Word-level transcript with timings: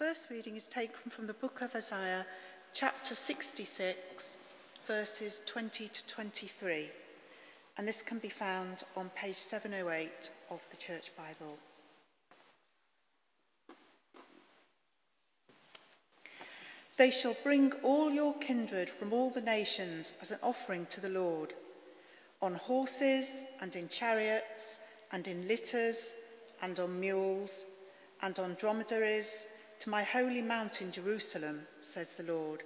first 0.00 0.20
reading 0.30 0.56
is 0.56 0.62
taken 0.74 1.12
from 1.14 1.26
the 1.26 1.34
book 1.34 1.60
of 1.60 1.68
Isaiah, 1.74 2.24
chapter 2.72 3.14
66, 3.26 3.98
verses 4.86 5.34
20 5.52 5.88
to 5.88 6.14
23. 6.14 6.88
And 7.76 7.86
this 7.86 7.98
can 8.08 8.18
be 8.18 8.32
found 8.38 8.78
on 8.96 9.10
page 9.14 9.36
708 9.50 10.08
of 10.50 10.60
the 10.70 10.78
Church 10.78 11.04
Bible. 11.18 11.58
They 16.96 17.12
shall 17.22 17.36
bring 17.44 17.70
all 17.84 18.10
your 18.10 18.32
kindred 18.38 18.88
from 18.98 19.12
all 19.12 19.30
the 19.30 19.42
nations 19.42 20.06
as 20.22 20.30
an 20.30 20.38
offering 20.42 20.86
to 20.94 21.02
the 21.02 21.10
Lord, 21.10 21.52
on 22.40 22.54
horses 22.54 23.26
and 23.60 23.74
in 23.74 23.90
chariots 23.98 24.64
and 25.12 25.26
in 25.26 25.46
litters 25.46 25.96
and 26.62 26.78
on 26.78 26.98
mules 26.98 27.50
and 28.22 28.38
on 28.38 28.56
dromedaries 28.58 29.26
to 29.80 29.90
my 29.90 30.04
holy 30.04 30.42
mountain 30.42 30.92
Jerusalem, 30.92 31.60
says 31.94 32.06
the 32.16 32.22
Lord. 32.22 32.62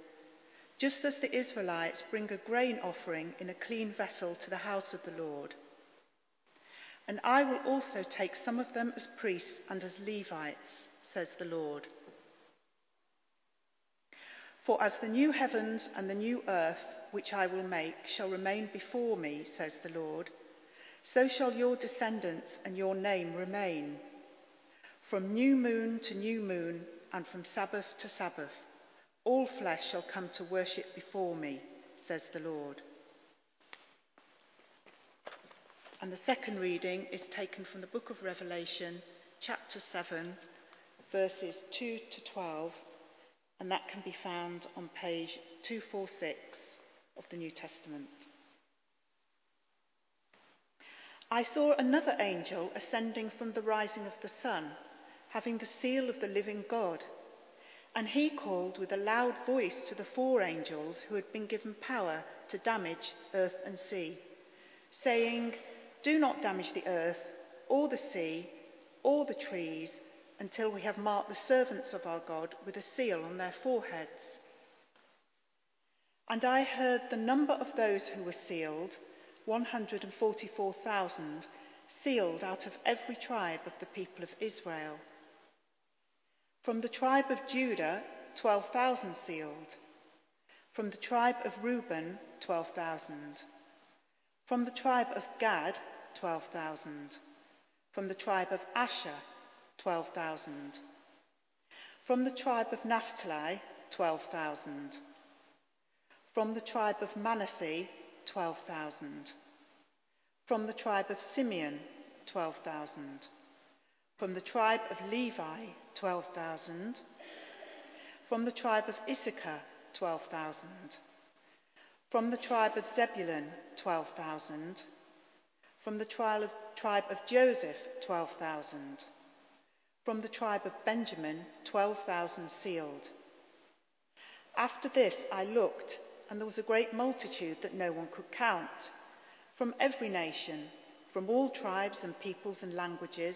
Just 0.79 1.05
as 1.05 1.15
the 1.21 1.33
Israelites 1.33 2.03
bring 2.11 2.31
a 2.31 2.37
grain 2.37 2.79
offering 2.83 3.33
in 3.39 3.49
a 3.49 3.53
clean 3.53 3.93
vessel 3.97 4.37
to 4.43 4.49
the 4.49 4.57
house 4.57 4.93
of 4.93 4.99
the 5.05 5.23
Lord. 5.23 5.55
And 7.07 7.21
I 7.23 7.43
will 7.43 7.59
also 7.65 8.03
take 8.17 8.33
some 8.43 8.59
of 8.59 8.73
them 8.73 8.91
as 8.95 9.07
priests 9.19 9.47
and 9.69 9.83
as 9.83 9.91
Levites, 10.05 10.57
says 11.13 11.27
the 11.39 11.45
Lord. 11.45 11.87
For 14.65 14.83
as 14.83 14.93
the 15.01 15.07
new 15.07 15.31
heavens 15.31 15.87
and 15.95 16.09
the 16.09 16.15
new 16.15 16.41
earth, 16.47 16.77
which 17.11 17.31
I 17.31 17.47
will 17.47 17.63
make, 17.63 17.95
shall 18.17 18.29
remain 18.29 18.69
before 18.73 19.15
me, 19.15 19.45
says 19.57 19.71
the 19.83 19.97
Lord, 19.97 20.29
so 21.13 21.29
shall 21.37 21.53
your 21.53 21.75
descendants 21.75 22.47
and 22.65 22.75
your 22.75 22.95
name 22.95 23.35
remain. 23.35 23.97
From 25.09 25.33
new 25.33 25.55
moon 25.55 25.99
to 26.05 26.15
new 26.15 26.41
moon, 26.41 26.81
and 27.15 27.25
from 27.31 27.43
Sabbath 27.55 27.85
to 28.01 28.09
Sabbath. 28.17 28.51
All 29.23 29.47
flesh 29.57 29.79
shall 29.89 30.03
come 30.13 30.29
to 30.37 30.43
worship 30.43 30.83
before 30.93 31.33
me, 31.33 31.61
says 32.09 32.19
the 32.33 32.41
Lord. 32.41 32.81
And 36.01 36.11
the 36.11 36.19
second 36.25 36.59
reading 36.59 37.07
is 37.13 37.21
taken 37.33 37.65
from 37.71 37.79
the 37.79 37.87
book 37.87 38.09
of 38.09 38.17
Revelation, 38.21 39.01
chapter 39.41 39.79
7, 39.93 40.35
verses 41.13 41.55
2 41.79 41.97
to 41.97 42.33
12, 42.33 42.71
and 43.61 43.71
that 43.71 43.87
can 43.89 44.01
be 44.03 44.13
found 44.21 44.67
on 44.75 44.89
page 45.01 45.29
246 45.69 46.37
of 47.17 47.23
the 47.31 47.37
New 47.37 47.49
Testament. 47.49 48.09
I 51.31 51.43
saw 51.53 51.75
another 51.77 52.17
angel 52.19 52.71
ascending 52.75 53.31
from 53.37 53.53
the 53.53 53.61
rising 53.61 54.05
of 54.05 54.13
the 54.21 54.29
sun 54.43 54.65
having 55.35 55.57
the 55.57 55.67
seal 55.81 56.09
of 56.09 56.15
the 56.21 56.27
living 56.27 56.63
God. 56.69 56.99
And 57.93 58.07
he 58.07 58.29
called 58.29 58.79
with 58.79 58.93
a 58.93 58.97
loud 58.97 59.33
voice 59.45 59.75
to 59.89 59.95
the 59.95 60.07
four 60.15 60.41
angels 60.41 60.95
who 61.09 61.15
had 61.15 61.29
been 61.33 61.45
given 61.45 61.75
power 61.85 62.23
to 62.51 62.57
damage 62.59 63.11
earth 63.33 63.55
and 63.65 63.77
sea, 63.89 64.17
saying, 65.03 65.55
Do 66.05 66.19
not 66.19 66.41
damage 66.41 66.71
the 66.73 66.87
earth, 66.87 67.17
or 67.67 67.89
the 67.89 67.99
sea, 68.13 68.49
or 69.03 69.25
the 69.25 69.35
trees, 69.49 69.89
until 70.39 70.71
we 70.71 70.79
have 70.83 70.97
marked 70.97 71.27
the 71.27 71.35
servants 71.49 71.89
of 71.91 72.05
our 72.05 72.21
God 72.25 72.55
with 72.65 72.77
a 72.77 72.83
seal 72.95 73.21
on 73.21 73.37
their 73.37 73.53
foreheads. 73.61 74.09
And 76.29 76.45
I 76.45 76.63
heard 76.63 77.01
the 77.09 77.17
number 77.17 77.55
of 77.55 77.67
those 77.75 78.07
who 78.07 78.23
were 78.23 78.35
sealed 78.47 78.91
144,000, 79.43 81.45
sealed 82.05 82.41
out 82.41 82.65
of 82.65 82.71
every 82.85 83.17
tribe 83.27 83.59
of 83.65 83.73
the 83.81 83.85
people 83.87 84.23
of 84.23 84.29
Israel. 84.39 84.95
From 86.65 86.81
the 86.81 86.89
tribe 86.89 87.29
of 87.29 87.37
Judah, 87.47 88.01
12,000 88.41 89.15
sealed. 89.27 89.67
From 90.73 90.89
the 90.89 90.97
tribe 90.97 91.35
of 91.45 91.51
Reuben, 91.61 92.17
12,000. 92.43 93.15
From 94.47 94.65
the 94.65 94.71
tribe 94.71 95.07
of 95.15 95.21
Gad, 95.39 95.77
12,000. 96.19 97.11
From 97.93 98.07
the 98.07 98.15
tribe 98.15 98.47
of 98.49 98.59
Asher, 98.75 99.13
12,000. 99.77 100.79
From 102.07 102.23
the 102.23 102.31
tribe 102.31 102.67
of 102.71 102.83
Naphtali, 102.83 103.61
12,000. 103.95 104.89
From 106.33 106.55
the 106.55 106.61
tribe 106.61 106.97
of 107.01 107.15
Manasseh, 107.15 107.85
12,000. 108.33 109.31
From 110.47 110.65
the 110.65 110.73
tribe 110.73 111.11
of 111.11 111.17
Simeon, 111.35 111.79
12,000. 112.25 113.19
From 114.17 114.33
the 114.33 114.41
tribe 114.41 114.79
of 114.89 115.09
Levi, 115.09 115.65
12,000. 115.95 116.95
From 118.29 118.45
the 118.45 118.51
tribe 118.51 118.85
of 118.87 118.95
Issachar, 119.09 119.59
12,000. 119.93 120.55
From 122.11 122.31
the 122.31 122.37
tribe 122.37 122.77
of 122.77 122.85
Zebulun, 122.95 123.47
12,000. 123.83 124.83
From 125.83 125.97
the 125.97 126.05
tribe 126.05 126.43
of, 127.11 127.17
Joseph, 127.29 127.75
12,000. 128.05 128.99
From 130.05 130.21
the 130.21 130.29
tribe 130.29 130.61
of 130.63 130.71
Benjamin, 130.85 131.41
12,000 131.69 132.49
sealed. 132.63 133.09
After 134.57 134.87
this 134.87 135.15
I 135.33 135.43
looked, 135.43 135.99
and 136.29 136.39
there 136.39 136.47
was 136.47 136.57
a 136.57 136.63
great 136.63 136.93
multitude 136.93 137.57
that 137.61 137.73
no 137.73 137.91
one 137.91 138.07
could 138.15 138.31
count, 138.31 138.69
from 139.57 139.75
every 139.81 140.07
nation, 140.07 140.67
from 141.11 141.29
all 141.29 141.49
tribes 141.49 141.97
and 142.01 142.17
peoples 142.21 142.57
and 142.61 142.73
languages 142.73 143.35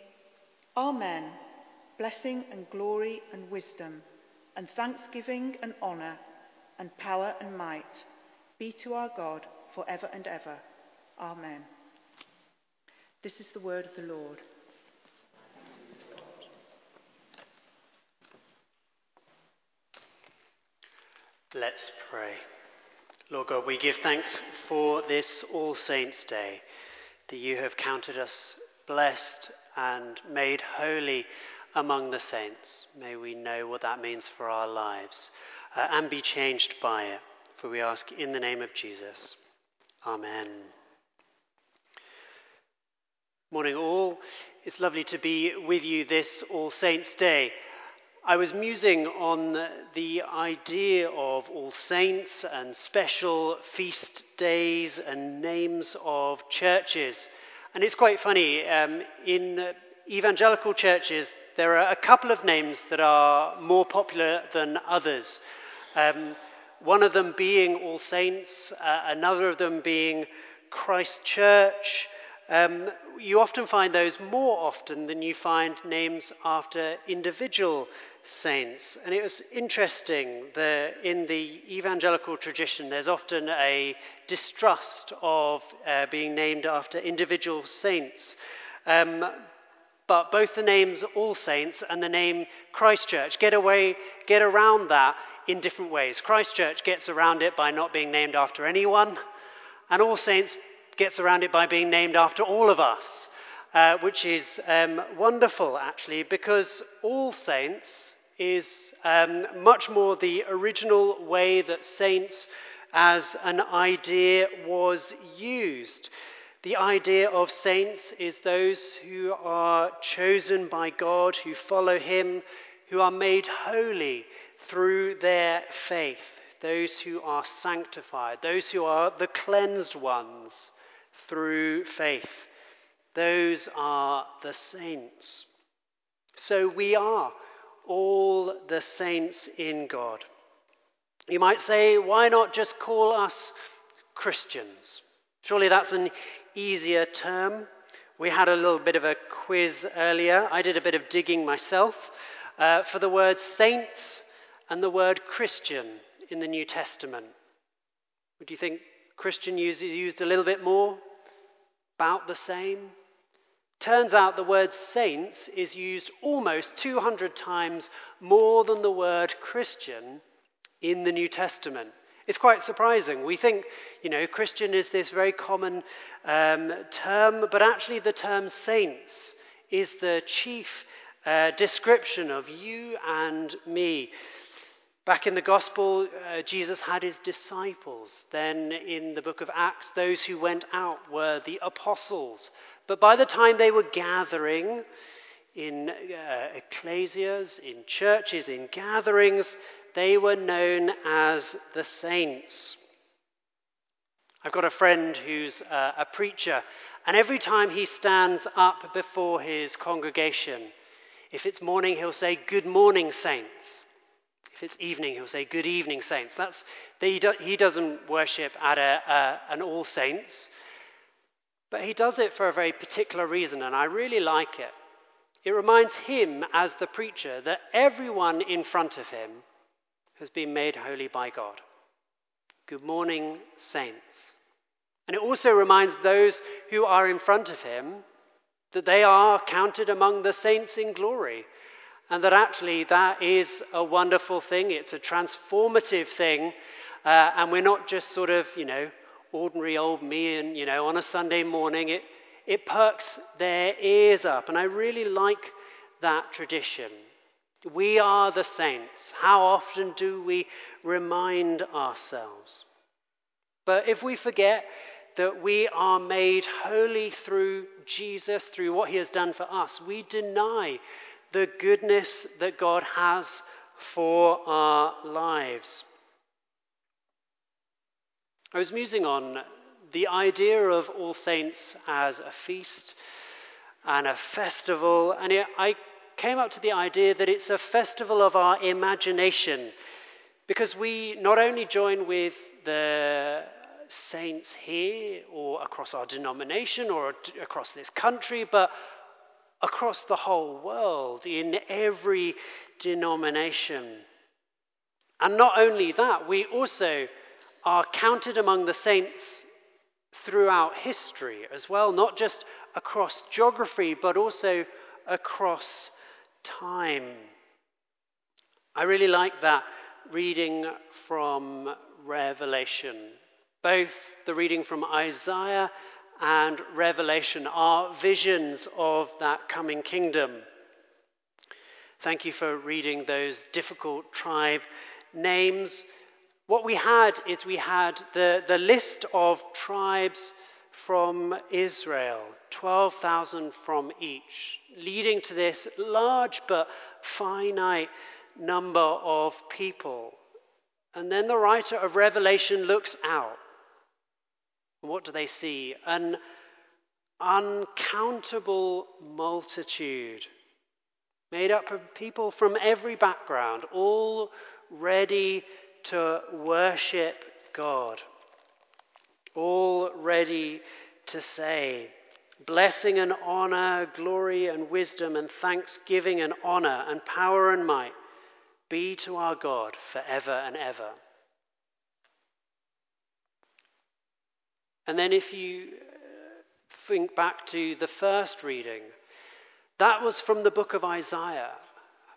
Amen. 0.77 1.25
Blessing 1.97 2.45
and 2.51 2.69
glory 2.69 3.21
and 3.33 3.49
wisdom, 3.51 4.01
and 4.55 4.69
thanksgiving 4.69 5.57
and 5.61 5.73
honour, 5.81 6.17
and 6.79 6.95
power 6.97 7.35
and 7.41 7.57
might 7.57 8.05
be 8.57 8.71
to 8.71 8.93
our 8.93 9.09
God 9.15 9.45
for 9.75 9.87
ever 9.89 10.09
and 10.13 10.25
ever. 10.27 10.57
Amen. 11.19 11.61
This 13.21 13.33
is 13.39 13.47
the 13.53 13.59
word 13.59 13.85
of 13.85 13.95
the 13.95 14.13
Lord. 14.13 14.39
Let's 21.53 21.91
pray. 22.09 22.33
Lord 23.29 23.47
God, 23.47 23.65
we 23.67 23.77
give 23.77 23.97
thanks 24.01 24.39
for 24.69 25.03
this 25.07 25.43
All 25.53 25.75
Saints' 25.75 26.23
Day, 26.23 26.61
that 27.27 27.37
you 27.37 27.57
have 27.57 27.75
counted 27.75 28.17
us 28.17 28.55
blessed 28.87 29.51
and 29.75 30.19
made 30.31 30.61
holy 30.77 31.25
among 31.75 32.11
the 32.11 32.19
saints. 32.19 32.87
May 32.97 33.15
we 33.15 33.35
know 33.35 33.67
what 33.67 33.81
that 33.81 34.01
means 34.01 34.29
for 34.37 34.49
our 34.49 34.67
lives 34.67 35.29
uh, 35.75 35.87
and 35.91 36.09
be 36.09 36.21
changed 36.21 36.75
by 36.81 37.03
it. 37.03 37.19
For 37.57 37.69
we 37.69 37.81
ask 37.81 38.11
in 38.11 38.33
the 38.33 38.39
name 38.39 38.61
of 38.61 38.73
Jesus. 38.73 39.35
Amen. 40.05 40.47
Morning, 43.51 43.75
all. 43.75 44.17
It's 44.63 44.79
lovely 44.79 45.03
to 45.05 45.17
be 45.17 45.53
with 45.55 45.83
you 45.83 46.05
this 46.05 46.43
All 46.49 46.71
Saints' 46.71 47.13
Day. 47.15 47.51
I 48.23 48.37
was 48.37 48.53
musing 48.53 49.07
on 49.07 49.53
the 49.95 50.21
idea 50.21 51.09
of 51.09 51.49
All 51.49 51.71
Saints 51.71 52.45
and 52.51 52.75
special 52.75 53.57
feast 53.75 54.23
days 54.37 54.99
and 54.99 55.41
names 55.41 55.95
of 56.03 56.47
churches. 56.49 57.15
And 57.73 57.83
it's 57.85 57.95
quite 57.95 58.19
funny. 58.19 58.67
Um, 58.67 59.01
in 59.25 59.73
evangelical 60.09 60.73
churches, 60.73 61.27
there 61.55 61.77
are 61.77 61.91
a 61.91 61.95
couple 61.95 62.29
of 62.31 62.43
names 62.43 62.77
that 62.89 62.99
are 62.99 63.59
more 63.61 63.85
popular 63.85 64.41
than 64.53 64.77
others. 64.87 65.39
Um, 65.95 66.35
one 66.83 67.01
of 67.01 67.13
them 67.13 67.33
being 67.37 67.75
All 67.75 67.99
Saints, 67.99 68.73
uh, 68.73 69.01
another 69.05 69.47
of 69.47 69.57
them 69.57 69.81
being 69.81 70.25
Christ 70.69 71.23
Church. 71.23 72.07
Um, 72.49 72.89
you 73.19 73.39
often 73.39 73.67
find 73.67 73.93
those 73.93 74.17
more 74.19 74.57
often 74.59 75.07
than 75.07 75.21
you 75.21 75.33
find 75.33 75.75
names 75.85 76.33
after 76.43 76.95
individual 77.07 77.87
saints. 78.41 78.97
And 79.05 79.13
it 79.13 79.23
was 79.23 79.41
interesting 79.51 80.45
that 80.55 80.93
in 81.03 81.27
the 81.27 81.61
evangelical 81.69 82.37
tradition, 82.37 82.89
there's 82.89 83.07
often 83.07 83.47
a 83.49 83.95
distrust 84.27 85.13
of 85.21 85.61
uh, 85.87 86.07
being 86.11 86.35
named 86.35 86.65
after 86.65 86.97
individual 86.97 87.63
saints. 87.65 88.35
Um, 88.85 89.23
but 90.07 90.31
both 90.31 90.55
the 90.55 90.61
names 90.61 91.03
All 91.15 91.35
Saints 91.35 91.81
and 91.89 92.03
the 92.03 92.09
name 92.09 92.45
Christchurch 92.73 93.39
get 93.39 93.53
away, 93.53 93.95
get 94.27 94.41
around 94.41 94.89
that 94.89 95.15
in 95.47 95.61
different 95.61 95.91
ways. 95.91 96.19
Christchurch 96.19 96.83
gets 96.83 97.07
around 97.07 97.41
it 97.41 97.55
by 97.55 97.71
not 97.71 97.93
being 97.93 98.11
named 98.11 98.35
after 98.35 98.65
anyone, 98.65 99.17
and 99.89 100.01
All 100.01 100.17
Saints 100.17 100.57
gets 101.01 101.19
around 101.19 101.43
it 101.43 101.51
by 101.51 101.65
being 101.65 101.89
named 101.89 102.15
after 102.15 102.43
all 102.43 102.69
of 102.69 102.79
us, 102.79 103.03
uh, 103.73 103.97
which 104.01 104.23
is 104.23 104.43
um, 104.67 105.01
wonderful 105.17 105.75
actually, 105.75 106.21
because 106.21 106.83
All 107.01 107.33
Saints 107.33 107.87
is 108.37 108.67
um, 109.03 109.47
much 109.63 109.89
more 109.89 110.15
the 110.15 110.43
original 110.47 111.25
way 111.25 111.63
that 111.63 111.83
saints 111.97 112.45
as 112.93 113.23
an 113.43 113.59
idea 113.59 114.45
was 114.67 115.15
used. 115.39 116.07
The 116.61 116.75
idea 116.75 117.31
of 117.31 117.49
saints 117.49 118.01
is 118.19 118.35
those 118.43 118.79
who 119.03 119.33
are 119.33 119.89
chosen 120.01 120.67
by 120.67 120.91
God, 120.91 121.35
who 121.37 121.55
follow 121.67 121.97
Him, 121.97 122.43
who 122.91 123.01
are 123.01 123.09
made 123.09 123.47
holy 123.47 124.25
through 124.69 125.15
their 125.19 125.63
faith, 125.89 126.19
those 126.61 126.99
who 126.99 127.21
are 127.21 127.43
sanctified, 127.63 128.37
those 128.43 128.69
who 128.69 128.85
are 128.85 129.11
the 129.17 129.25
cleansed 129.25 129.95
ones 129.95 130.69
through 131.31 131.85
faith. 131.85 132.29
Those 133.15 133.69
are 133.75 134.25
the 134.43 134.53
saints. 134.53 135.45
So 136.43 136.67
we 136.67 136.93
are 136.95 137.31
all 137.87 138.53
the 138.67 138.81
saints 138.81 139.47
in 139.57 139.87
God. 139.87 140.25
You 141.29 141.39
might 141.39 141.61
say, 141.61 141.97
why 141.97 142.27
not 142.27 142.53
just 142.53 142.77
call 142.79 143.13
us 143.13 143.53
Christians? 144.13 145.01
Surely 145.43 145.69
that's 145.69 145.93
an 145.93 146.09
easier 146.53 147.05
term. 147.05 147.65
We 148.19 148.29
had 148.29 148.49
a 148.49 148.55
little 148.55 148.79
bit 148.79 148.97
of 148.97 149.05
a 149.05 149.15
quiz 149.45 149.73
earlier. 149.95 150.49
I 150.51 150.61
did 150.61 150.75
a 150.75 150.81
bit 150.81 150.95
of 150.95 151.09
digging 151.09 151.45
myself 151.45 151.95
uh, 152.59 152.83
for 152.91 152.99
the 152.99 153.09
word 153.09 153.37
saints 153.57 154.23
and 154.69 154.83
the 154.83 154.89
word 154.89 155.21
Christian 155.25 155.85
in 156.29 156.39
the 156.39 156.47
New 156.47 156.65
Testament. 156.65 157.27
Would 158.39 158.51
you 158.51 158.57
think 158.57 158.81
Christian 159.15 159.57
is 159.57 159.81
used 159.81 160.19
a 160.19 160.25
little 160.25 160.45
bit 160.45 160.61
more? 160.61 160.97
About 162.01 162.25
the 162.25 162.33
same? 162.33 162.79
Turns 163.79 164.11
out 164.11 164.35
the 164.35 164.43
word 164.43 164.71
saints 164.73 165.37
is 165.55 165.75
used 165.75 166.09
almost 166.23 166.75
200 166.77 167.35
times 167.35 167.91
more 168.19 168.63
than 168.63 168.81
the 168.81 168.89
word 168.89 169.35
Christian 169.39 170.19
in 170.81 171.03
the 171.03 171.11
New 171.11 171.27
Testament. 171.27 171.89
It's 172.25 172.39
quite 172.39 172.63
surprising. 172.63 173.23
We 173.23 173.37
think, 173.37 173.65
you 174.01 174.09
know, 174.09 174.25
Christian 174.25 174.73
is 174.73 174.89
this 174.89 175.11
very 175.11 175.31
common 175.31 175.83
um, 176.25 176.73
term, 176.89 177.45
but 177.51 177.61
actually 177.61 177.99
the 177.99 178.13
term 178.13 178.49
saints 178.49 179.13
is 179.69 179.87
the 180.01 180.23
chief 180.25 180.69
uh, 181.23 181.51
description 181.51 182.31
of 182.31 182.49
you 182.49 182.97
and 183.07 183.55
me. 183.67 184.09
Back 185.11 185.27
in 185.27 185.35
the 185.35 185.41
Gospel, 185.41 186.07
uh, 186.07 186.41
Jesus 186.43 186.79
had 186.79 187.03
his 187.03 187.17
disciples. 187.25 188.09
Then 188.31 188.71
in 188.71 189.13
the 189.13 189.21
book 189.21 189.41
of 189.41 189.49
Acts, 189.53 189.87
those 189.93 190.21
who 190.21 190.39
went 190.39 190.63
out 190.71 190.99
were 191.11 191.41
the 191.45 191.59
apostles. 191.61 192.49
But 192.87 193.01
by 193.01 193.17
the 193.17 193.25
time 193.25 193.57
they 193.57 193.71
were 193.71 193.83
gathering 193.91 194.85
in 195.53 195.89
uh, 195.89 196.47
ecclesias, 196.55 197.59
in 197.59 197.83
churches, 197.87 198.47
in 198.47 198.69
gatherings, 198.71 199.45
they 199.95 200.17
were 200.17 200.37
known 200.37 200.91
as 201.05 201.57
the 201.73 201.83
saints. 201.83 202.77
I've 204.45 204.53
got 204.53 204.63
a 204.63 204.69
friend 204.69 205.17
who's 205.17 205.61
uh, 205.63 205.91
a 205.97 206.05
preacher, 206.05 206.63
and 207.05 207.17
every 207.17 207.37
time 207.37 207.69
he 207.69 207.85
stands 207.85 208.47
up 208.55 208.93
before 208.93 209.41
his 209.41 209.75
congregation, 209.75 210.69
if 211.33 211.45
it's 211.45 211.61
morning, 211.61 211.97
he'll 211.97 212.13
say, 212.13 212.39
Good 212.47 212.65
morning, 212.65 213.11
saints. 213.11 213.80
If 214.61 214.73
it's 214.73 214.75
evening, 214.79 215.15
he'll 215.15 215.25
say, 215.25 215.43
Good 215.43 215.65
evening, 215.65 216.03
saints. 216.03 216.33
That's, 216.37 216.55
he 216.99 217.57
doesn't 217.57 218.07
worship 218.07 218.51
at 218.61 218.77
a, 218.77 219.39
an 219.49 219.63
All 219.63 219.83
Saints. 219.83 220.47
But 221.71 221.83
he 221.83 221.95
does 221.95 222.19
it 222.19 222.33
for 222.33 222.47
a 222.47 222.53
very 222.53 222.71
particular 222.71 223.25
reason, 223.25 223.63
and 223.63 223.75
I 223.75 223.85
really 223.85 224.19
like 224.19 224.59
it. 224.59 224.69
It 225.43 225.49
reminds 225.49 225.95
him, 225.95 226.45
as 226.53 226.69
the 226.79 226.85
preacher, 226.85 227.41
that 227.41 227.57
everyone 227.73 228.41
in 228.41 228.63
front 228.63 228.99
of 228.99 229.07
him 229.07 229.31
has 230.19 230.29
been 230.29 230.53
made 230.53 230.75
holy 230.75 231.07
by 231.07 231.31
God. 231.31 231.59
Good 232.67 232.83
morning, 232.83 233.39
saints. 233.73 233.97
And 235.07 235.15
it 235.15 235.23
also 235.23 235.49
reminds 235.49 235.95
those 236.03 236.39
who 236.69 236.85
are 236.85 237.09
in 237.09 237.17
front 237.17 237.49
of 237.49 237.57
him 237.61 237.95
that 238.73 238.85
they 238.85 239.01
are 239.01 239.41
counted 239.47 239.89
among 239.89 240.21
the 240.21 240.33
saints 240.33 240.77
in 240.77 240.93
glory. 240.93 241.45
And 242.11 242.23
that 242.25 242.33
actually 242.33 242.83
that 242.89 243.23
is 243.23 243.47
a 243.73 243.83
wonderful 243.83 244.41
thing. 244.41 244.69
It's 244.69 244.91
a 244.91 244.99
transformative 244.99 246.07
thing. 246.17 246.51
Uh, 247.05 247.31
and 247.37 247.51
we're 247.51 247.61
not 247.61 247.87
just 247.87 248.13
sort 248.13 248.29
of, 248.29 248.45
you 248.57 248.65
know, 248.65 248.91
ordinary 249.31 249.77
old 249.77 250.03
me 250.03 250.35
and, 250.35 250.57
you 250.57 250.65
know, 250.65 250.87
on 250.87 250.97
a 250.97 251.01
Sunday 251.01 251.43
morning, 251.43 251.87
it, 251.87 252.01
it 252.45 252.65
perks 252.65 253.05
their 253.39 253.73
ears 253.81 254.25
up. 254.25 254.49
And 254.49 254.57
I 254.57 254.63
really 254.63 255.05
like 255.05 255.51
that 256.01 256.25
tradition. 256.33 256.91
We 257.73 257.97
are 257.97 258.31
the 258.31 258.43
saints. 258.43 259.13
How 259.21 259.41
often 259.41 259.93
do 259.95 260.21
we 260.21 260.47
remind 260.83 261.61
ourselves? 261.61 262.65
But 263.65 263.87
if 263.87 264.03
we 264.03 264.17
forget 264.17 264.65
that 265.17 265.41
we 265.41 265.69
are 265.73 265.99
made 265.99 266.45
holy 266.63 267.13
through 267.25 267.67
Jesus, 267.85 268.43
through 268.53 268.73
what 268.73 268.89
he 268.89 268.97
has 268.97 269.09
done 269.09 269.33
for 269.33 269.47
us, 269.49 269.79
we 269.87 270.05
deny 270.09 270.79
the 271.33 271.47
goodness 271.59 272.27
that 272.39 272.57
God 272.57 272.83
has 272.95 273.25
for 273.95 274.39
our 274.47 274.93
lives. 275.05 275.83
I 278.53 278.57
was 278.57 278.71
musing 278.71 279.05
on 279.05 279.37
the 279.93 280.07
idea 280.07 280.61
of 280.61 280.89
All 280.89 281.13
Saints 281.13 281.57
as 281.87 282.19
a 282.19 282.31
feast 282.45 282.93
and 283.85 284.07
a 284.07 284.17
festival, 284.33 285.13
and 285.13 285.31
it, 285.31 285.45
I 285.57 285.75
came 286.17 286.37
up 286.37 286.51
to 286.51 286.59
the 286.59 286.71
idea 286.71 287.15
that 287.15 287.29
it's 287.29 287.49
a 287.49 287.57
festival 287.57 288.21
of 288.21 288.35
our 288.35 288.61
imagination 288.61 289.71
because 290.47 290.75
we 290.75 291.17
not 291.19 291.37
only 291.37 291.65
join 291.65 292.07
with 292.07 292.33
the 292.65 293.41
saints 294.11 294.49
here 294.63 295.21
or 295.31 295.61
across 295.63 295.93
our 295.93 296.05
denomination 296.05 296.89
or 296.89 297.13
across 297.41 297.71
this 297.71 297.89
country, 297.91 298.45
but 298.49 298.69
across 299.63 300.03
the 300.07 300.15
whole 300.15 300.61
world 300.63 301.25
in 301.25 301.55
every 301.69 302.35
denomination. 302.79 303.97
And 305.19 305.37
not 305.37 305.57
only 305.57 305.91
that, 305.91 306.27
we 306.27 306.45
also 306.45 307.07
are 307.63 307.85
counted 307.93 308.37
among 308.37 308.65
the 308.65 308.73
saints 308.73 309.21
throughout 310.25 310.77
history 310.77 311.41
as 311.53 311.69
well, 311.69 311.91
not 311.91 312.17
just 312.17 312.43
across 312.75 313.23
geography, 313.31 313.95
but 313.99 314.17
also 314.17 314.65
across 315.07 315.91
time. 316.43 317.03
I 318.75 318.83
really 318.83 319.07
like 319.07 319.33
that 319.41 319.63
reading 320.11 320.65
from 321.07 321.75
Revelation. 322.05 322.95
Both 323.61 323.91
the 324.25 324.33
reading 324.33 324.63
from 324.63 324.83
Isaiah 324.83 325.69
and 326.21 326.59
Revelation 326.75 327.47
are 327.47 327.95
visions 328.01 328.67
of 328.77 329.09
that 329.19 329.49
coming 329.49 329.81
kingdom. 329.81 330.31
Thank 332.03 332.25
you 332.25 332.31
for 332.33 332.57
reading 332.57 333.05
those 333.07 333.37
difficult 333.53 334.13
tribe 334.13 334.61
names. 335.13 335.83
What 336.47 336.63
we 336.63 336.75
had 336.75 337.13
is 337.27 337.45
we 337.45 337.57
had 337.57 337.99
the, 338.13 338.43
the 338.47 338.57
list 338.57 339.05
of 339.13 339.39
tribes 339.53 340.33
from 340.85 341.35
Israel, 341.51 342.21
12,000 342.51 343.51
from 343.65 343.91
each, 343.99 344.21
leading 344.77 345.21
to 345.21 345.33
this 345.33 345.67
large 345.77 346.41
but 346.47 346.67
finite 347.17 347.89
number 348.39 348.79
of 348.79 349.33
people. 349.49 350.11
And 350.93 351.11
then 351.11 351.27
the 351.27 351.37
writer 351.37 351.77
of 351.77 351.95
Revelation 351.95 352.63
looks 352.63 352.95
out. 353.03 353.37
What 354.81 355.03
do 355.03 355.11
they 355.11 355.27
see? 355.27 355.75
An 355.85 356.17
uncountable 357.19 358.87
multitude 359.15 360.25
made 361.31 361.51
up 361.51 361.71
of 361.71 361.93
people 361.95 362.31
from 362.31 362.57
every 362.61 362.95
background, 362.95 363.63
all 363.71 364.31
ready 364.69 365.43
to 365.83 366.21
worship 366.33 367.15
God, 367.53 368.01
all 369.35 369.91
ready 369.95 370.61
to 371.07 371.21
say, 371.21 371.89
Blessing 372.47 372.97
and 372.97 373.13
honor, 373.23 373.87
glory 373.95 374.47
and 374.47 374.69
wisdom 374.69 375.15
and 375.15 375.29
thanksgiving 375.41 376.21
and 376.21 376.33
honor 376.43 376.85
and 376.87 377.05
power 377.05 377.53
and 377.53 377.65
might 377.67 377.91
be 378.67 378.95
to 378.95 379.15
our 379.15 379.35
God 379.35 379.75
forever 379.93 380.31
and 380.31 380.57
ever. 380.57 380.89
And 384.87 384.97
then, 384.97 385.13
if 385.13 385.31
you 385.33 385.67
uh, 385.73 386.41
think 386.87 387.15
back 387.15 387.45
to 387.47 387.75
the 387.75 387.89
first 387.99 388.43
reading, 388.43 388.81
That 389.79 390.03
was 390.03 390.21
from 390.21 390.43
the 390.43 390.51
book 390.51 390.73
of 390.73 390.83
Isaiah, 390.83 391.53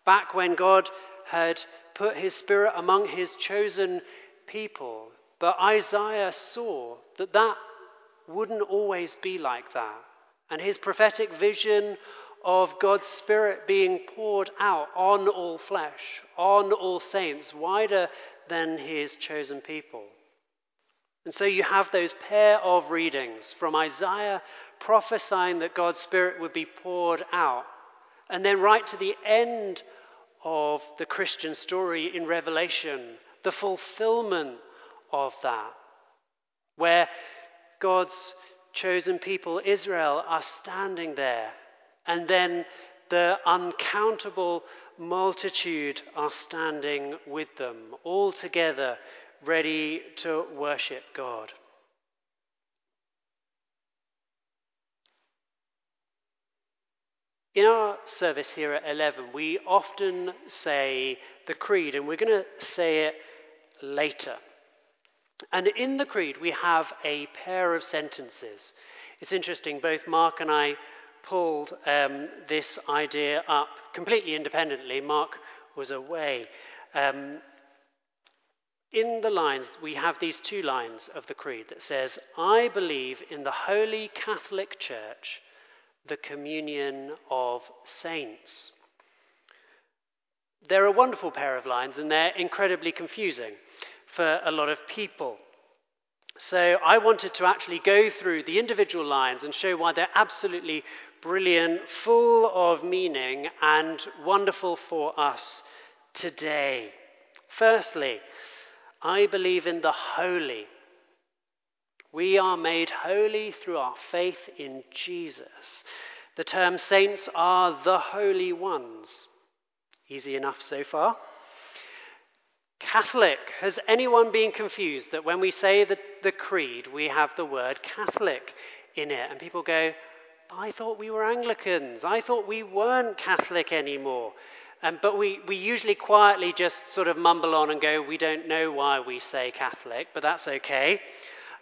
back 0.04 0.34
when 0.34 0.54
God 0.54 0.88
had 1.26 1.60
put 1.94 2.16
his 2.16 2.34
spirit 2.34 2.72
among 2.76 3.08
his 3.08 3.34
chosen 3.36 4.02
people. 4.46 5.08
But 5.38 5.56
Isaiah 5.60 6.32
saw 6.32 6.96
that 7.18 7.32
that 7.32 7.56
wouldn't 8.28 8.62
always 8.62 9.16
be 9.22 9.38
like 9.38 9.72
that. 9.74 9.96
And 10.50 10.60
his 10.60 10.78
prophetic 10.78 11.32
vision 11.38 11.96
of 12.44 12.78
God's 12.80 13.06
Spirit 13.06 13.66
being 13.66 14.00
poured 14.14 14.50
out 14.60 14.88
on 14.94 15.28
all 15.28 15.58
flesh, 15.58 16.22
on 16.36 16.72
all 16.72 17.00
saints, 17.00 17.54
wider 17.54 18.08
than 18.48 18.76
his 18.76 19.14
chosen 19.16 19.60
people. 19.60 20.04
And 21.24 21.34
so 21.34 21.44
you 21.44 21.62
have 21.62 21.88
those 21.90 22.12
pair 22.28 22.58
of 22.60 22.90
readings 22.90 23.54
from 23.58 23.74
Isaiah 23.74 24.42
prophesying 24.80 25.60
that 25.60 25.74
God's 25.74 25.98
Spirit 26.00 26.40
would 26.40 26.52
be 26.52 26.66
poured 26.66 27.24
out, 27.32 27.64
and 28.28 28.44
then 28.44 28.60
right 28.60 28.86
to 28.88 28.96
the 28.96 29.14
end 29.24 29.82
of 30.44 30.82
the 30.98 31.06
Christian 31.06 31.54
story 31.54 32.14
in 32.14 32.26
Revelation, 32.26 33.16
the 33.42 33.52
fulfillment 33.52 34.58
of 35.12 35.32
that, 35.42 35.70
where 36.76 37.08
God's 37.80 38.34
chosen 38.74 39.18
people, 39.18 39.60
Israel, 39.64 40.22
are 40.26 40.42
standing 40.60 41.14
there, 41.14 41.50
and 42.06 42.28
then 42.28 42.66
the 43.08 43.36
uncountable 43.46 44.64
multitude 44.98 46.02
are 46.14 46.30
standing 46.30 47.14
with 47.26 47.48
them, 47.56 47.94
all 48.02 48.32
together, 48.32 48.98
ready 49.46 50.00
to 50.22 50.44
worship 50.56 51.02
God. 51.16 51.52
In 57.54 57.66
our 57.66 57.98
service 58.04 58.48
here 58.56 58.72
at 58.72 58.82
11, 58.88 59.26
we 59.32 59.60
often 59.66 60.32
say 60.48 61.18
the 61.46 61.54
Creed, 61.54 61.94
and 61.94 62.08
we're 62.08 62.16
going 62.16 62.42
to 62.42 62.66
say 62.74 63.06
it 63.06 63.14
later. 63.80 64.34
And 65.52 65.68
in 65.68 65.96
the 65.96 66.06
Creed, 66.06 66.36
we 66.40 66.50
have 66.50 66.86
a 67.04 67.28
pair 67.44 67.74
of 67.74 67.84
sentences. 67.84 68.74
It's 69.20 69.32
interesting, 69.32 69.78
both 69.80 70.00
Mark 70.08 70.40
and 70.40 70.50
I 70.50 70.74
pulled 71.28 71.72
um, 71.86 72.28
this 72.48 72.78
idea 72.88 73.42
up 73.46 73.68
completely 73.94 74.34
independently. 74.34 75.00
Mark 75.00 75.38
was 75.76 75.92
away. 75.92 76.46
Um, 76.94 77.38
in 78.94 79.20
the 79.22 79.30
lines, 79.30 79.66
we 79.82 79.94
have 79.94 80.18
these 80.20 80.40
two 80.40 80.62
lines 80.62 81.10
of 81.14 81.26
the 81.26 81.34
Creed 81.34 81.66
that 81.68 81.82
says, 81.82 82.18
I 82.38 82.70
believe 82.72 83.18
in 83.28 83.42
the 83.42 83.50
Holy 83.50 84.08
Catholic 84.14 84.78
Church 84.78 85.42
the 86.06 86.16
communion 86.16 87.12
of 87.30 87.62
saints. 88.02 88.70
They're 90.68 90.86
a 90.86 90.92
wonderful 90.92 91.30
pair 91.30 91.56
of 91.56 91.66
lines 91.66 91.98
and 91.98 92.10
they're 92.10 92.32
incredibly 92.36 92.92
confusing 92.92 93.52
for 94.14 94.40
a 94.44 94.50
lot 94.52 94.68
of 94.68 94.78
people. 94.86 95.36
So 96.38 96.76
I 96.84 96.98
wanted 96.98 97.34
to 97.34 97.46
actually 97.46 97.80
go 97.84 98.10
through 98.10 98.44
the 98.44 98.58
individual 98.58 99.04
lines 99.04 99.42
and 99.42 99.54
show 99.54 99.76
why 99.76 99.92
they're 99.92 100.08
absolutely 100.14 100.84
brilliant, 101.22 101.80
full 102.04 102.50
of 102.54 102.84
meaning, 102.84 103.48
and 103.62 104.00
wonderful 104.24 104.78
for 104.88 105.18
us 105.18 105.62
today. 106.12 106.90
Firstly, 107.58 108.18
I 109.04 109.26
believe 109.26 109.66
in 109.66 109.82
the 109.82 109.92
holy. 109.92 110.64
We 112.10 112.38
are 112.38 112.56
made 112.56 112.88
holy 112.88 113.52
through 113.62 113.76
our 113.76 113.94
faith 114.10 114.38
in 114.56 114.82
Jesus. 114.94 115.84
The 116.36 116.44
term 116.44 116.78
saints 116.78 117.28
are 117.34 117.78
the 117.84 117.98
holy 117.98 118.52
ones. 118.54 119.28
Easy 120.08 120.36
enough 120.36 120.62
so 120.62 120.84
far. 120.84 121.16
Catholic. 122.80 123.38
Has 123.60 123.78
anyone 123.86 124.32
been 124.32 124.52
confused 124.52 125.12
that 125.12 125.24
when 125.24 125.38
we 125.38 125.50
say 125.50 125.84
the, 125.84 125.98
the 126.22 126.32
creed, 126.32 126.86
we 126.92 127.08
have 127.08 127.30
the 127.36 127.44
word 127.44 127.80
Catholic 127.82 128.54
in 128.96 129.10
it? 129.10 129.30
And 129.30 129.38
people 129.38 129.62
go, 129.62 129.92
I 130.50 130.72
thought 130.72 130.98
we 130.98 131.10
were 131.10 131.24
Anglicans. 131.24 132.04
I 132.04 132.20
thought 132.20 132.48
we 132.48 132.62
weren't 132.62 133.18
Catholic 133.18 133.72
anymore. 133.72 134.32
Um, 134.84 134.98
but 135.00 135.16
we, 135.16 135.40
we 135.48 135.56
usually 135.56 135.94
quietly 135.94 136.52
just 136.54 136.76
sort 136.92 137.08
of 137.08 137.16
mumble 137.16 137.54
on 137.54 137.70
and 137.70 137.80
go, 137.80 138.02
we 138.02 138.18
don't 138.18 138.46
know 138.46 138.70
why 138.70 139.00
we 139.00 139.18
say 139.18 139.50
Catholic, 139.50 140.08
but 140.12 140.22
that's 140.22 140.46
okay. 140.46 141.00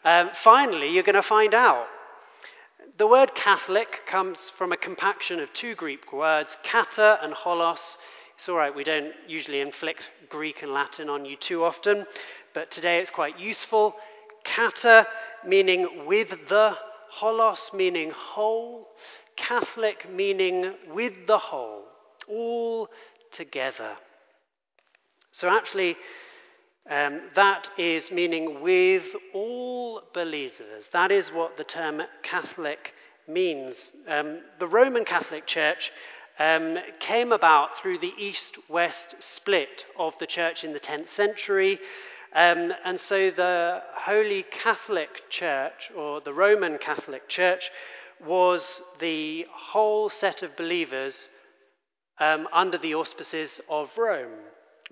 Um, 0.04 0.30
finally, 0.42 0.92
you're 0.92 1.04
going 1.04 1.14
to 1.14 1.22
find 1.22 1.54
out. 1.54 1.86
The 2.98 3.06
word 3.06 3.36
Catholic 3.36 4.00
comes 4.10 4.50
from 4.58 4.72
a 4.72 4.76
compaction 4.76 5.38
of 5.38 5.52
two 5.52 5.76
Greek 5.76 6.12
words, 6.12 6.56
kata 6.64 7.20
and 7.22 7.32
holos. 7.32 7.96
It's 8.36 8.48
all 8.48 8.56
right, 8.56 8.74
we 8.74 8.82
don't 8.82 9.12
usually 9.28 9.60
inflict 9.60 10.10
Greek 10.28 10.62
and 10.62 10.72
Latin 10.72 11.08
on 11.08 11.24
you 11.24 11.36
too 11.36 11.62
often, 11.62 12.06
but 12.54 12.72
today 12.72 12.98
it's 12.98 13.12
quite 13.12 13.38
useful. 13.38 13.94
Kata 14.44 15.06
meaning 15.46 16.06
with 16.06 16.30
the, 16.48 16.72
holos 17.20 17.72
meaning 17.72 18.10
whole, 18.10 18.88
Catholic 19.36 20.10
meaning 20.12 20.72
with 20.92 21.12
the 21.28 21.38
whole, 21.38 21.84
all 22.28 22.88
together. 23.32 23.96
So 25.32 25.48
actually, 25.48 25.96
um, 26.90 27.20
that 27.36 27.68
is 27.78 28.10
meaning 28.10 28.60
with 28.60 29.04
all 29.32 30.02
believers. 30.12 30.84
That 30.92 31.10
is 31.10 31.28
what 31.30 31.56
the 31.56 31.64
term 31.64 32.02
Catholic 32.22 32.92
means. 33.28 33.76
Um, 34.08 34.40
the 34.58 34.66
Roman 34.66 35.04
Catholic 35.04 35.46
Church 35.46 35.90
um, 36.38 36.78
came 36.98 37.32
about 37.32 37.78
through 37.80 37.98
the 37.98 38.12
east 38.18 38.56
west 38.68 39.16
split 39.20 39.84
of 39.98 40.14
the 40.18 40.26
church 40.26 40.64
in 40.64 40.72
the 40.72 40.80
10th 40.80 41.10
century. 41.10 41.78
Um, 42.34 42.72
and 42.84 42.98
so 42.98 43.30
the 43.30 43.82
Holy 43.94 44.44
Catholic 44.44 45.30
Church, 45.30 45.90
or 45.96 46.20
the 46.20 46.32
Roman 46.32 46.78
Catholic 46.78 47.28
Church, 47.28 47.70
was 48.24 48.80
the 49.00 49.46
whole 49.52 50.08
set 50.08 50.42
of 50.42 50.56
believers 50.56 51.28
um, 52.18 52.48
under 52.52 52.78
the 52.78 52.94
auspices 52.94 53.60
of 53.68 53.90
Rome 53.96 54.38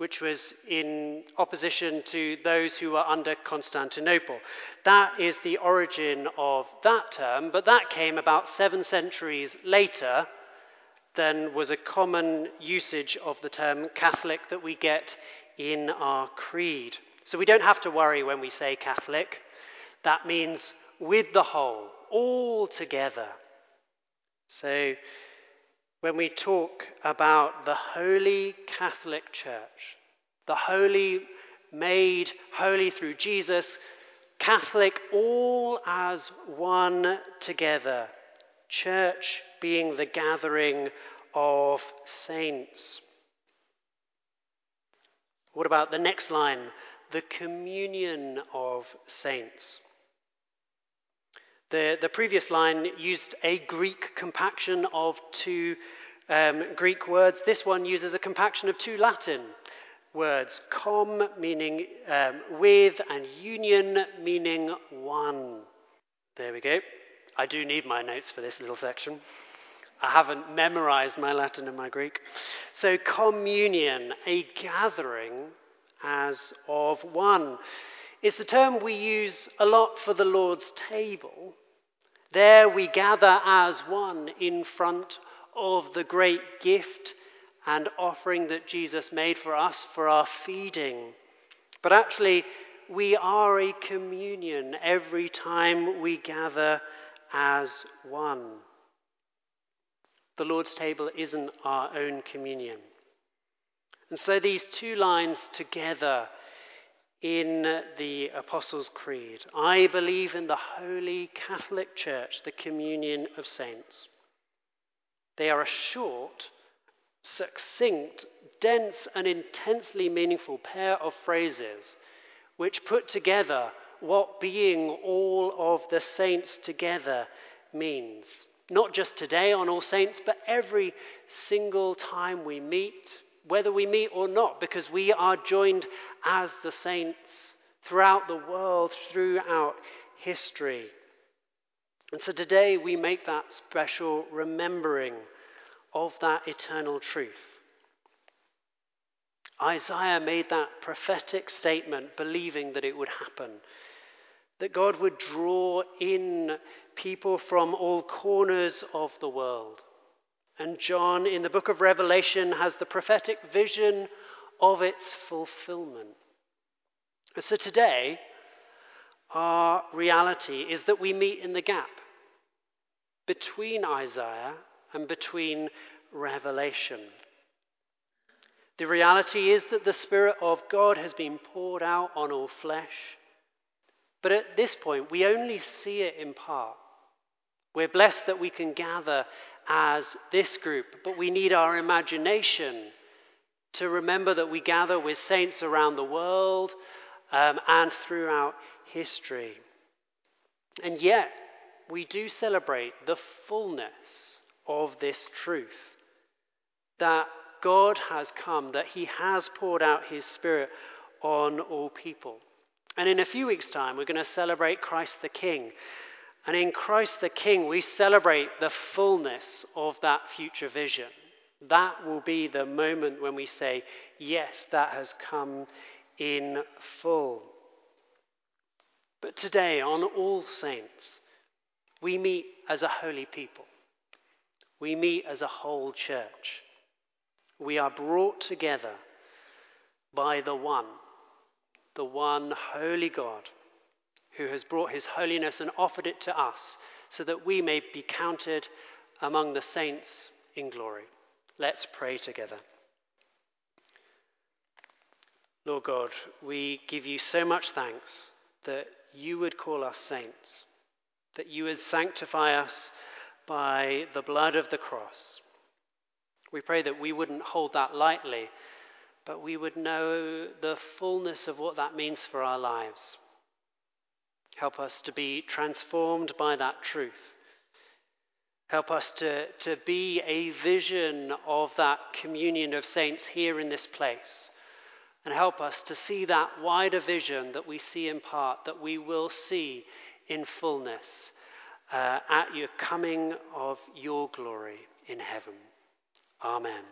which 0.01 0.19
was 0.19 0.55
in 0.67 1.21
opposition 1.37 2.01
to 2.07 2.35
those 2.43 2.75
who 2.77 2.89
were 2.89 3.05
under 3.05 3.35
Constantinople. 3.35 4.39
That 4.83 5.19
is 5.19 5.35
the 5.43 5.57
origin 5.57 6.27
of 6.39 6.65
that 6.83 7.11
term, 7.11 7.51
but 7.51 7.65
that 7.65 7.91
came 7.91 8.17
about 8.17 8.49
seven 8.49 8.83
centuries 8.83 9.55
later 9.63 10.25
than 11.15 11.53
was 11.53 11.69
a 11.69 11.77
common 11.77 12.47
usage 12.59 13.15
of 13.23 13.37
the 13.43 13.49
term 13.49 13.89
Catholic 13.93 14.39
that 14.49 14.63
we 14.63 14.73
get 14.75 15.15
in 15.59 15.91
our 15.91 16.27
creed. 16.29 16.97
So 17.25 17.37
we 17.37 17.45
don't 17.45 17.61
have 17.61 17.81
to 17.81 17.91
worry 17.91 18.23
when 18.23 18.39
we 18.39 18.49
say 18.49 18.75
Catholic. 18.75 19.37
That 20.03 20.25
means 20.25 20.73
with 20.99 21.27
the 21.31 21.43
whole, 21.43 21.89
all 22.09 22.65
together. 22.65 23.27
So 24.47 24.95
when 26.01 26.17
we 26.17 26.29
talk 26.29 26.83
about 27.03 27.65
the 27.65 27.75
Holy 27.75 28.55
Catholic 28.77 29.31
Church, 29.31 29.95
the 30.47 30.55
holy 30.55 31.21
made 31.71 32.29
holy 32.57 32.89
through 32.89 33.15
Jesus, 33.15 33.65
Catholic 34.39 34.99
all 35.13 35.79
as 35.85 36.31
one 36.57 37.19
together, 37.39 38.07
church 38.67 39.41
being 39.61 39.95
the 39.95 40.07
gathering 40.07 40.89
of 41.35 41.79
saints. 42.25 42.99
What 45.53 45.67
about 45.67 45.91
the 45.91 45.99
next 45.99 46.31
line? 46.31 46.69
The 47.11 47.21
communion 47.21 48.39
of 48.53 48.85
saints. 49.05 49.79
The, 51.71 51.97
the 52.01 52.09
previous 52.09 52.51
line 52.51 52.85
used 52.97 53.33
a 53.43 53.59
Greek 53.59 54.13
compaction 54.15 54.85
of 54.93 55.15
two 55.31 55.77
um, 56.27 56.63
Greek 56.75 57.07
words. 57.07 57.37
This 57.45 57.65
one 57.65 57.85
uses 57.85 58.13
a 58.13 58.19
compaction 58.19 58.67
of 58.67 58.77
two 58.77 58.97
Latin 58.97 59.41
words 60.13 60.61
com 60.69 61.29
meaning 61.39 61.85
um, 62.09 62.41
with 62.59 62.99
and 63.09 63.25
union 63.41 64.03
meaning 64.21 64.75
one. 64.89 65.61
There 66.35 66.51
we 66.51 66.59
go. 66.59 66.79
I 67.37 67.45
do 67.45 67.63
need 67.63 67.85
my 67.85 68.01
notes 68.01 68.31
for 68.33 68.41
this 68.41 68.59
little 68.59 68.75
section. 68.75 69.21
I 70.01 70.09
haven't 70.09 70.53
memorized 70.53 71.17
my 71.17 71.31
Latin 71.31 71.69
and 71.69 71.77
my 71.77 71.87
Greek. 71.87 72.19
So, 72.81 72.97
communion, 72.97 74.13
a 74.27 74.45
gathering 74.61 75.45
as 76.03 76.53
of 76.67 76.99
one. 77.13 77.57
It's 78.21 78.39
a 78.39 78.45
term 78.45 78.83
we 78.83 78.95
use 78.95 79.47
a 79.59 79.65
lot 79.65 79.97
for 80.03 80.13
the 80.13 80.25
Lord's 80.25 80.73
table. 80.89 81.53
There 82.33 82.69
we 82.69 82.87
gather 82.87 83.41
as 83.43 83.79
one 83.81 84.29
in 84.39 84.63
front 84.63 85.19
of 85.55 85.93
the 85.93 86.03
great 86.03 86.41
gift 86.61 87.13
and 87.65 87.89
offering 87.99 88.47
that 88.47 88.67
Jesus 88.67 89.11
made 89.11 89.37
for 89.37 89.55
us 89.55 89.85
for 89.93 90.07
our 90.07 90.27
feeding. 90.45 91.13
But 91.81 91.93
actually, 91.93 92.45
we 92.89 93.15
are 93.15 93.59
a 93.59 93.73
communion 93.73 94.75
every 94.81 95.29
time 95.29 96.01
we 96.01 96.17
gather 96.17 96.81
as 97.33 97.69
one. 98.09 98.45
The 100.37 100.45
Lord's 100.45 100.73
table 100.73 101.09
isn't 101.17 101.51
our 101.63 101.95
own 101.97 102.23
communion. 102.31 102.77
And 104.09 104.19
so 104.19 104.39
these 104.39 104.63
two 104.73 104.95
lines 104.95 105.37
together 105.53 106.27
in 107.21 107.83
the 107.97 108.29
Apostles' 108.29 108.89
Creed 108.93 109.45
I 109.55 109.87
believe 109.87 110.33
in 110.33 110.47
the 110.47 110.55
Holy 110.55 111.29
Catholic 111.33 111.95
Church, 111.95 112.41
the 112.43 112.51
communion 112.51 113.27
of 113.37 113.45
saints. 113.45 114.07
They 115.37 115.49
are 115.49 115.61
a 115.61 115.67
short, 115.67 116.49
succinct, 117.23 118.25
dense, 118.59 119.07
and 119.15 119.27
intensely 119.27 120.09
meaningful 120.09 120.57
pair 120.57 120.97
of 120.97 121.13
phrases 121.25 121.95
which 122.57 122.85
put 122.85 123.07
together 123.07 123.71
what 123.99 124.41
being 124.41 124.89
all 125.03 125.53
of 125.57 125.81
the 125.89 126.01
saints 126.01 126.57
together 126.63 127.27
means. 127.73 128.25
Not 128.69 128.93
just 128.93 129.17
today 129.17 129.51
on 129.51 129.69
All 129.69 129.81
Saints, 129.81 130.19
but 130.25 130.37
every 130.47 130.93
single 131.47 131.95
time 131.95 132.43
we 132.45 132.59
meet, 132.59 133.09
whether 133.47 133.71
we 133.71 133.85
meet 133.85 134.09
or 134.13 134.27
not, 134.27 134.59
because 134.59 134.89
we 134.89 135.11
are 135.11 135.37
joined 135.37 135.85
as 136.25 136.49
the 136.63 136.71
saints 136.71 137.17
throughout 137.87 138.27
the 138.27 138.35
world, 138.35 138.91
throughout 139.11 139.75
history. 140.23 140.85
And 142.11 142.21
so 142.21 142.31
today 142.31 142.77
we 142.77 142.95
make 142.95 143.25
that 143.25 143.45
special 143.53 144.25
remembering 144.31 145.15
of 145.93 146.13
that 146.21 146.47
eternal 146.47 146.99
truth. 146.99 147.31
Isaiah 149.61 150.19
made 150.19 150.49
that 150.49 150.69
prophetic 150.81 151.49
statement 151.49 152.17
believing 152.17 152.73
that 152.73 152.83
it 152.83 152.97
would 152.97 153.09
happen, 153.09 153.51
that 154.59 154.73
God 154.73 154.99
would 154.99 155.17
draw 155.17 155.83
in 155.99 156.57
people 156.95 157.37
from 157.37 157.75
all 157.75 158.01
corners 158.01 158.83
of 158.93 159.11
the 159.21 159.29
world. 159.29 159.81
And 160.59 160.79
John 160.79 161.25
in 161.25 161.41
the 161.41 161.49
book 161.49 161.69
of 161.69 161.81
Revelation 161.81 162.51
has 162.51 162.75
the 162.75 162.85
prophetic 162.85 163.37
vision 163.51 164.07
of 164.61 164.81
its 164.81 165.03
fulfillment. 165.27 166.09
So 167.39 167.55
today, 167.55 168.19
our 169.33 169.83
reality 169.93 170.61
is 170.63 170.81
that 170.87 170.99
we 170.99 171.13
meet 171.13 171.39
in 171.39 171.53
the 171.53 171.61
gap 171.61 171.89
between 173.25 173.85
Isaiah 173.85 174.53
and 174.93 175.07
between 175.07 175.69
Revelation. 176.11 176.99
The 178.77 178.87
reality 178.87 179.51
is 179.51 179.63
that 179.71 179.85
the 179.85 179.93
Spirit 179.93 180.35
of 180.41 180.61
God 180.69 180.97
has 180.97 181.13
been 181.13 181.37
poured 181.53 181.83
out 181.83 182.09
on 182.15 182.31
all 182.31 182.49
flesh. 182.61 183.17
But 184.21 184.31
at 184.31 184.57
this 184.57 184.75
point, 184.75 185.11
we 185.11 185.25
only 185.25 185.59
see 185.83 186.01
it 186.01 186.15
in 186.19 186.33
part. 186.33 186.75
We're 187.73 187.87
blessed 187.87 188.25
that 188.27 188.39
we 188.39 188.49
can 188.49 188.73
gather 188.73 189.25
as 189.67 190.03
this 190.31 190.57
group, 190.57 190.85
but 191.03 191.17
we 191.17 191.29
need 191.29 191.53
our 191.53 191.77
imagination 191.77 192.87
to 193.73 193.87
remember 193.89 194.33
that 194.33 194.51
we 194.51 194.61
gather 194.61 194.99
with 194.99 195.17
saints 195.27 195.63
around 195.63 195.95
the 195.95 196.03
world 196.03 196.71
um, 197.31 197.59
and 197.67 197.91
throughout 198.07 198.53
history. 198.91 199.53
And 200.83 201.01
yet, 201.01 201.29
we 201.89 202.05
do 202.05 202.27
celebrate 202.27 202.93
the 203.05 203.17
fullness 203.47 204.41
of 204.67 204.95
this 204.99 205.29
truth 205.43 205.67
that 206.99 207.27
God 207.61 207.99
has 208.09 208.27
come, 208.43 208.71
that 208.73 208.87
He 208.93 209.05
has 209.05 209.49
poured 209.59 209.81
out 209.81 210.01
His 210.09 210.25
Spirit 210.25 210.69
on 211.21 211.59
all 211.59 211.89
people. 211.89 212.37
And 212.97 213.07
in 213.07 213.19
a 213.19 213.25
few 213.25 213.47
weeks' 213.47 213.69
time, 213.69 213.97
we're 213.97 214.05
going 214.05 214.23
to 214.23 214.31
celebrate 214.31 214.81
Christ 214.81 215.21
the 215.21 215.29
King. 215.29 215.71
And 216.47 216.55
in 216.55 216.71
Christ 216.71 217.21
the 217.21 217.29
King, 217.29 217.67
we 217.67 217.81
celebrate 217.81 218.49
the 218.59 218.71
fullness 218.95 219.65
of 219.75 219.95
that 220.01 220.21
future 220.35 220.69
vision. 220.69 221.09
That 221.69 222.05
will 222.05 222.21
be 222.21 222.47
the 222.47 222.65
moment 222.65 223.21
when 223.21 223.35
we 223.35 223.45
say, 223.45 223.83
Yes, 224.17 224.65
that 224.71 224.89
has 224.93 225.13
come 225.29 225.67
in 226.17 226.63
full. 227.01 227.43
But 229.21 229.35
today, 229.35 229.81
on 229.81 230.03
All 230.03 230.41
Saints, 230.41 231.21
we 232.01 232.17
meet 232.17 232.45
as 232.67 232.81
a 232.81 232.87
holy 232.87 233.27
people. 233.31 233.65
We 234.79 234.95
meet 234.95 235.25
as 235.29 235.43
a 235.43 235.47
whole 235.47 235.93
church. 235.93 236.63
We 237.59 237.77
are 237.77 237.91
brought 237.91 238.41
together 238.41 238.95
by 240.15 240.41
the 240.41 240.55
one, 240.55 240.85
the 241.95 242.03
one 242.03 242.51
holy 242.73 243.09
God 243.09 243.43
who 244.41 244.51
has 244.51 244.63
brought 244.63 244.91
his 244.91 245.05
holiness 245.05 245.61
and 245.61 245.71
offered 245.77 246.07
it 246.07 246.19
to 246.21 246.39
us 246.39 246.77
so 247.09 247.23
that 247.23 247.45
we 247.45 247.61
may 247.61 247.81
be 247.93 248.03
counted 248.07 248.67
among 249.21 249.53
the 249.53 249.61
saints 249.61 250.29
in 250.55 250.69
glory. 250.69 251.03
Let's 251.57 251.85
pray 251.93 252.17
together. 252.17 252.57
Lord 255.65 255.83
God, 255.83 256.09
we 256.45 256.81
give 256.87 257.05
you 257.05 257.19
so 257.19 257.45
much 257.45 257.71
thanks 257.71 258.31
that 258.65 258.87
you 259.13 259.37
would 259.37 259.57
call 259.57 259.83
us 259.83 259.97
saints, 259.97 260.65
that 261.35 261.47
you 261.47 261.65
would 261.65 261.79
sanctify 261.79 262.55
us 262.55 262.91
by 263.47 264.05
the 264.13 264.21
blood 264.21 264.55
of 264.55 264.69
the 264.71 264.77
cross. 264.77 265.39
We 266.51 266.61
pray 266.61 266.81
that 266.81 266.99
we 266.99 267.11
wouldn't 267.11 267.43
hold 267.43 267.73
that 267.73 267.95
lightly, 267.95 268.45
but 269.25 269.43
we 269.43 269.55
would 269.55 269.75
know 269.75 270.47
the 270.61 270.77
fullness 270.97 271.47
of 271.47 271.59
what 271.59 271.75
that 271.75 271.95
means 271.95 272.25
for 272.31 272.41
our 272.41 272.57
lives. 272.57 273.17
Help 274.57 274.79
us 274.79 275.01
to 275.01 275.11
be 275.11 275.41
transformed 275.41 276.33
by 276.37 276.55
that 276.55 276.75
truth. 276.83 277.13
Help 278.67 278.89
us 278.89 279.11
to, 279.17 279.47
to 279.59 279.75
be 279.85 280.21
a 280.25 280.51
vision 280.63 281.33
of 281.45 281.71
that 281.75 281.99
communion 282.21 282.73
of 282.73 282.85
saints 282.85 283.23
here 283.33 283.59
in 283.59 283.69
this 283.69 283.85
place. 283.87 284.49
And 285.25 285.33
help 285.33 285.59
us 285.59 285.83
to 285.87 285.95
see 285.95 286.25
that 286.25 286.49
wider 286.61 286.99
vision 286.99 287.51
that 287.51 287.67
we 287.67 287.79
see 287.79 288.07
in 288.07 288.21
part, 288.21 288.59
that 288.65 288.81
we 288.81 288.97
will 288.97 289.29
see 289.29 289.83
in 290.27 290.45
fullness 290.59 291.31
uh, 291.91 292.19
at 292.29 292.55
your 292.55 292.69
coming 292.79 293.33
of 293.53 293.77
your 293.95 294.29
glory 294.33 294.79
in 295.07 295.19
heaven. 295.19 295.53
Amen. 296.43 296.83